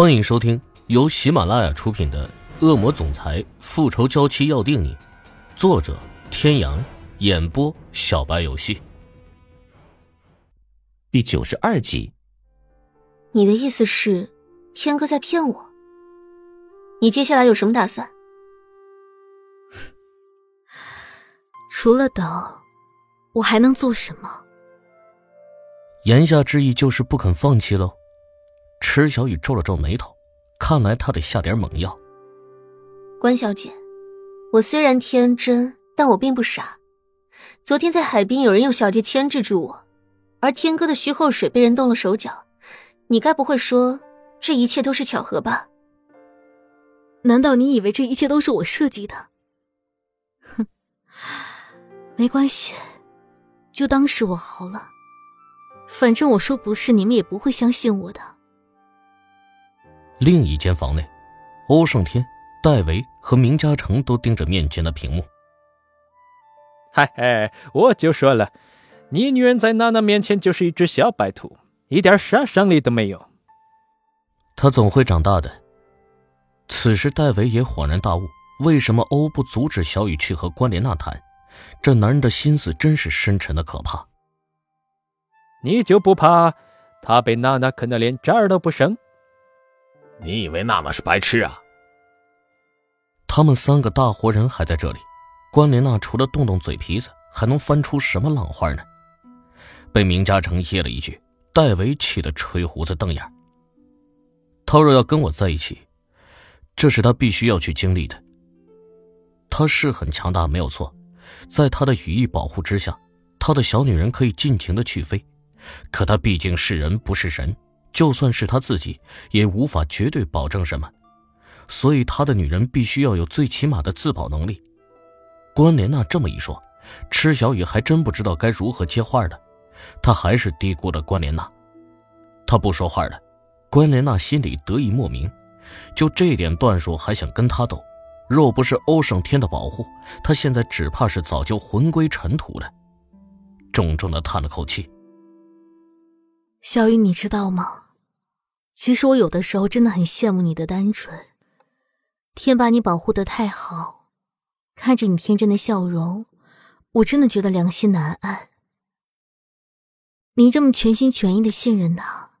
[0.00, 2.24] 欢迎收听由喜马拉雅出品的
[2.64, 4.94] 《恶魔总裁复仇娇妻要定你》，
[5.56, 5.98] 作者：
[6.30, 6.78] 天阳，
[7.18, 8.80] 演播：小白游戏。
[11.10, 12.12] 第九十二集。
[13.32, 14.30] 你的意思是，
[14.72, 15.66] 天哥在骗我？
[17.00, 18.08] 你接下来有什么打算？
[21.72, 22.24] 除了等，
[23.32, 24.30] 我还能做什么？
[26.04, 27.97] 言下之意就是不肯放弃喽。
[28.90, 30.10] 池小雨皱了皱眉头，
[30.58, 31.96] 看来他得下点猛药。
[33.20, 33.70] 关小姐，
[34.50, 36.78] 我虽然天真，但我并不傻。
[37.66, 39.84] 昨天在海边，有人用小剑牵制住我，
[40.40, 42.46] 而天哥的虚后水被人动了手脚。
[43.08, 44.00] 你该不会说
[44.40, 45.68] 这一切都是巧合吧？
[47.24, 49.26] 难道你以为这一切都是我设计的？
[50.40, 50.66] 哼，
[52.16, 52.72] 没关系，
[53.70, 54.88] 就当是我好了。
[55.86, 58.37] 反正我说不是，你们也不会相信我的。
[60.18, 61.08] 另一间房内，
[61.68, 62.24] 欧胜天、
[62.60, 65.24] 戴维和明嘉诚都盯着面前的屏幕。
[66.92, 68.52] 嗨嗨，我就说了，
[69.10, 71.56] 你女人在娜娜面前就是一只小白兔。
[71.86, 73.26] 一点杀伤力都没有。
[74.54, 75.50] 她总会长大的。
[76.68, 78.28] 此时，戴维也恍然大悟：
[78.62, 81.18] 为什么欧不阻止小雨去和关莲娜谈？
[81.80, 84.06] 这男人的心思真是深沉的可怕。
[85.62, 86.52] 你就不怕
[87.02, 88.98] 他被娜娜啃得连渣儿都不剩？
[90.20, 91.58] 你以为娜娜是白痴啊？
[93.26, 94.98] 他们三个大活人还在这里，
[95.52, 98.82] 关莲娜除了动动嘴皮子，还能翻出什么浪花呢？
[99.92, 101.20] 被明嘉诚噎了一句。
[101.50, 103.20] 戴维气得吹胡子瞪眼。
[104.64, 105.78] 他若要跟我在一起，
[106.76, 108.22] 这是他必须要去经历的。
[109.50, 110.94] 他是很强大，没有错，
[111.50, 112.96] 在他的羽翼保护之下，
[113.40, 115.24] 他的小女人可以尽情的去飞。
[115.90, 117.56] 可他毕竟是人，不是神，
[117.92, 119.00] 就算是他自己，
[119.30, 120.88] 也无法绝对保证什么。
[121.68, 124.62] 所以他的女人必须要有最起码的自保能力。
[125.54, 126.62] 关莲娜这么一说，
[127.10, 129.38] 池小雨还真不知道该如何接话的。
[130.02, 131.48] 他还是低估了关莲娜，
[132.46, 133.20] 他不说话了。
[133.70, 135.30] 关莲娜心里得意莫名，
[135.94, 137.82] 就这点段数还想跟他斗，
[138.28, 139.86] 若不是欧胜天的保护，
[140.24, 142.70] 他现在只怕是早就魂归尘土了。
[143.72, 144.90] 重重的叹了口气。
[146.70, 147.86] 小雨，你知道吗？
[148.74, 151.28] 其实我有的时候真的很羡慕你的单纯。
[152.34, 154.10] 天把你保护的太好，
[154.74, 156.26] 看着你天真的笑容，
[156.92, 158.50] 我真的觉得良心难安。
[160.34, 162.32] 你这么全心全意的信任他，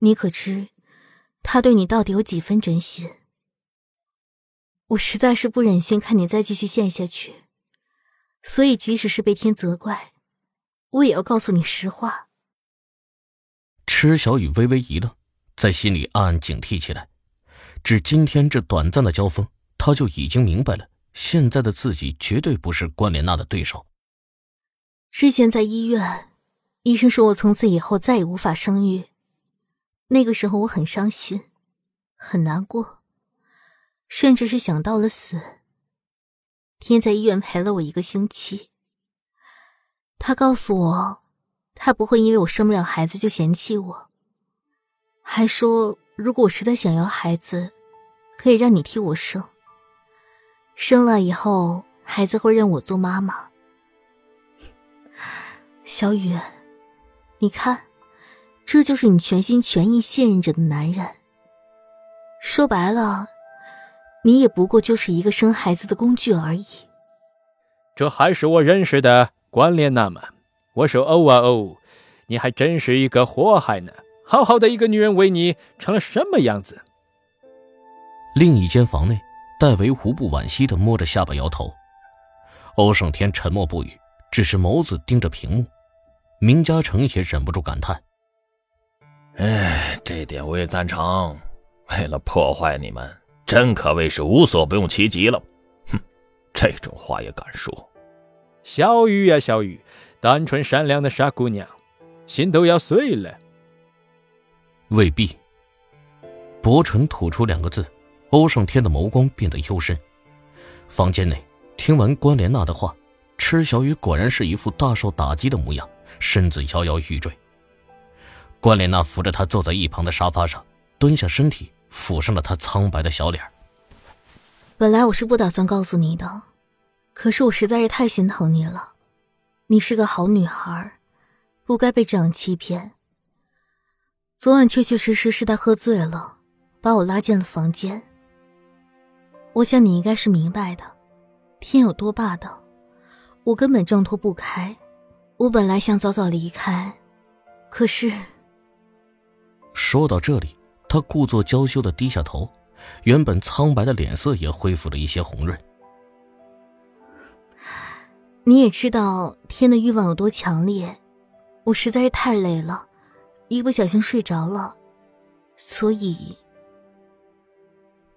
[0.00, 0.70] 你可知
[1.44, 3.12] 他对你到底有几分真心？
[4.88, 7.44] 我实在是不忍心看你再继续陷下去，
[8.42, 10.14] 所以即使是被天责怪，
[10.90, 12.25] 我也要告诉你实话。
[13.98, 15.10] 池小雨微微一愣，
[15.56, 17.08] 在心里暗暗警惕起来。
[17.82, 19.48] 只今天这短暂的交锋，
[19.78, 23.86] 他就已经明白了，现在的自己绝对不是关莲娜的对手。
[25.10, 26.28] 之前在医院。
[26.82, 29.06] 医生说我从此以后再也无法生育，
[30.08, 31.44] 那个时候我很伤心，
[32.14, 33.02] 很难过，
[34.08, 35.40] 甚至是想到了死。
[36.78, 38.68] 天在医院陪了我一个星期，
[40.18, 41.22] 他告诉我，
[41.76, 44.08] 他不会因为我生不了孩子就嫌弃我，
[45.22, 47.70] 还说如果我实在想要孩子，
[48.36, 49.44] 可以让你替我生，
[50.74, 53.50] 生了以后孩子会认我做妈妈。
[55.84, 56.36] 小雨。
[57.38, 57.82] 你看，
[58.64, 61.06] 这就是你全心全意信任着的男人。
[62.40, 63.26] 说白了，
[64.24, 66.64] 你也不过就是一个生孩子的工具而已。
[67.94, 70.22] 这还是我认识的关莲娜吗？
[70.76, 71.76] 我说哦啊哦，
[72.26, 73.92] 你还真是一个祸害呢！
[74.26, 76.82] 好好的一个女人，为你成了什么样子？
[78.34, 79.18] 另一间房内，
[79.58, 81.72] 戴维无不惋惜的摸着下巴摇头。
[82.76, 83.90] 欧胜天沉默不语，
[84.30, 85.64] 只是眸子盯着屏幕。
[86.40, 87.98] 明嘉诚也忍不住感叹
[89.38, 91.34] ：“哎，这点我也赞成。
[91.88, 93.10] 为了破坏你们，
[93.46, 95.42] 真可谓是无所不用其极了。
[95.90, 95.98] 哼，
[96.52, 97.88] 这种话也敢说？
[98.62, 99.80] 小雨呀，小雨，
[100.20, 101.66] 单纯善良的傻姑娘，
[102.26, 103.36] 心都要碎了。
[104.88, 105.36] 未必。”
[106.62, 107.86] 薄唇吐出两个字，
[108.30, 109.96] 欧胜天的眸光变得幽深。
[110.88, 111.44] 房间内，
[111.76, 112.94] 听完关莲娜的话，
[113.38, 115.88] 池小雨果然是一副大受打击的模样。
[116.18, 117.30] 身子摇摇欲坠，
[118.58, 120.64] 关莲娜扶着他坐在一旁的沙发上，
[120.98, 123.44] 蹲下身体抚上了他苍白的小脸。
[124.78, 126.42] 本来我是不打算告诉你的，
[127.12, 128.94] 可是我实在是太心疼你了。
[129.68, 130.92] 你是个好女孩，
[131.64, 132.92] 不该被这样欺骗。
[134.38, 136.36] 昨晚确确实实是他喝醉了，
[136.80, 138.00] 把我拉进了房间。
[139.54, 140.84] 我想你应该是明白的，
[141.58, 142.62] 天有多霸道，
[143.42, 144.76] 我根本挣脱不开。
[145.36, 146.96] 我本来想早早离开，
[147.68, 148.12] 可是……
[149.74, 150.56] 说到这里，
[150.88, 152.48] 他故作娇羞的低下头，
[153.02, 155.60] 原本苍白的脸色也恢复了一些红润。
[158.48, 160.96] 你也知道天的欲望有多强烈，
[161.64, 162.86] 我实在是太累了，
[163.48, 164.72] 一不小心睡着了，
[165.56, 166.16] 所以……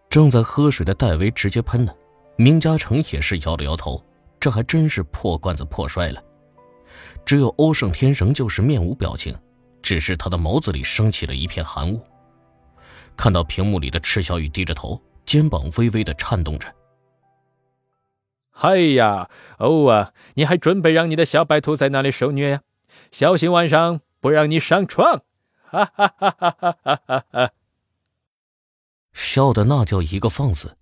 [0.07, 1.95] 正在喝水的戴维直接喷了，
[2.35, 3.99] 明嘉诚也是摇了摇头，
[4.39, 6.23] 这还真是破罐子破摔了。
[7.25, 9.35] 只有欧胜天仍旧是面无表情，
[9.81, 11.99] 只是他的眸子里升起了一片寒雾。
[13.17, 16.71] 看到屏幕里的赤小雨低着头，肩膀微微的颤动着。
[18.61, 22.61] 哎呀，欧啊，你还准备让你的小白兔在那里受虐呀？
[23.11, 25.21] 小心晚上不让你上床！
[25.63, 27.51] 哈哈哈哈哈哈哈！
[29.13, 30.77] 笑的那叫一个放肆。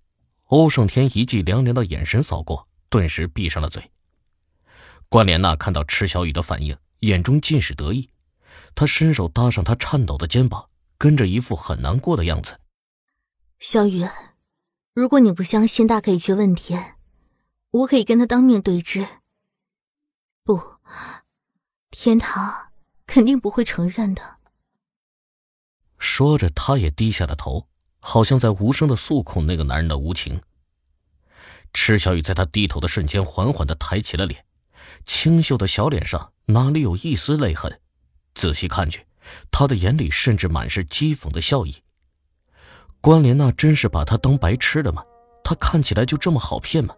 [0.46, 3.90] 欧胜天一记凉凉的眼神扫过，顿时闭上了嘴。
[5.08, 8.10] 关莲娜看到池小雨的反应，眼中尽是得意。
[8.74, 12.58] 她伸手搭上他颤抖的肩膀，跟着一副很难过的样子。
[13.58, 14.06] 小雨，
[14.94, 16.96] 如果你不相信，大可以去问天，
[17.70, 19.06] 我可以跟他当面对质。
[20.42, 20.76] 不，
[21.90, 22.70] 天堂
[23.06, 24.38] 肯定不会承认的。
[25.98, 27.68] 说着，他也低下了头，
[27.98, 30.40] 好像在无声的诉苦那个男人的无情。
[31.74, 34.46] 池小雨在他低头的瞬间，缓缓的抬起了脸。
[35.04, 37.80] 清秀的小脸上哪里有一丝泪痕？
[38.34, 39.06] 仔细看去，
[39.50, 41.82] 他的眼里甚至满是讥讽的笑意。
[43.00, 45.04] 关莲娜真是把他当白痴了吗？
[45.44, 46.94] 他看起来就这么好骗吗？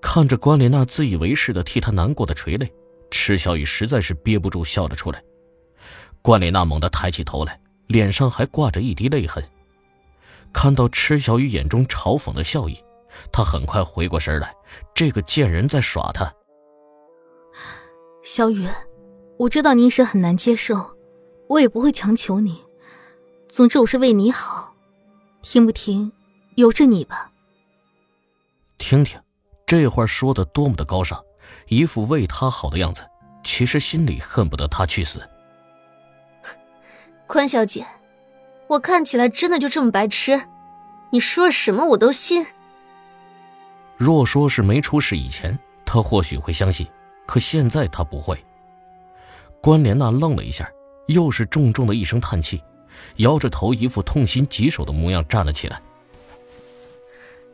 [0.00, 2.72] 看着关莲娜自以为是的替他难过的垂泪，
[3.10, 5.22] 池小雨实在是憋不住笑了出来。
[6.22, 9.42] 关莲娜猛地抬起头来，脸上还挂着一滴泪痕。
[10.52, 12.76] 看到池小雨眼中嘲讽的笑意。
[13.32, 14.54] 他很快回过神来，
[14.94, 16.32] 这个贱人在耍他。
[18.22, 18.68] 小雨，
[19.36, 20.96] 我知道你一时很难接受，
[21.48, 22.62] 我也不会强求你。
[23.48, 24.76] 总之，我是为你好，
[25.42, 26.12] 听不听，
[26.54, 27.32] 由着你吧。
[28.78, 29.20] 听听，
[29.70, 31.24] 这话说的多么的高尚，
[31.68, 33.08] 一副为他好的样子，
[33.44, 35.20] 其实心里恨不得他去死。
[37.24, 37.86] 关小姐，
[38.66, 40.42] 我看起来真的就这么白痴？
[41.12, 42.44] 你说什么我都信。
[43.96, 45.56] 若说是没出事以前，
[45.86, 46.84] 他或许会相信，
[47.24, 48.44] 可现在他不会。
[49.60, 50.68] 关莲娜愣了一下，
[51.06, 52.60] 又是重重的一声叹气，
[53.18, 55.80] 摇着头，一副痛心疾首的模样，站了起来。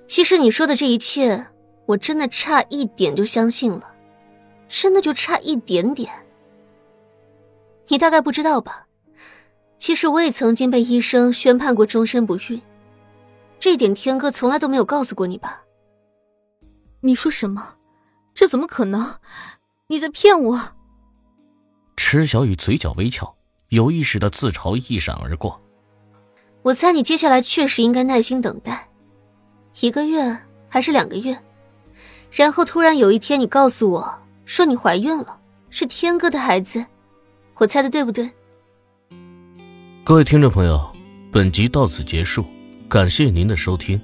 [0.06, 1.48] 其实你说的这一切，
[1.86, 3.90] 我真的差一点就相信了，
[4.68, 6.12] 真的就差一点点。
[7.88, 8.86] 你大概不知道吧？
[9.78, 12.60] 其实我也曾经被医生宣判过终身不孕，
[13.60, 15.62] 这点天哥从来都没有告诉过你吧？
[17.00, 17.76] 你说什么？
[18.34, 19.18] 这怎么可能？
[19.86, 20.60] 你在骗我！
[21.96, 23.36] 池小雨嘴角微翘，
[23.68, 25.60] 有意识的自嘲一闪而过。
[26.62, 28.88] 我猜你接下来确实应该耐心等待，
[29.80, 30.36] 一个月
[30.68, 31.38] 还是两个月？
[32.36, 35.38] 然后突然有一天，你告诉我说你怀孕了，
[35.70, 36.84] 是天哥的孩子，
[37.54, 38.30] 我猜的对不对？
[40.04, 40.78] 各位听众朋友，
[41.32, 42.44] 本集到此结束，
[42.90, 43.98] 感谢您的收听。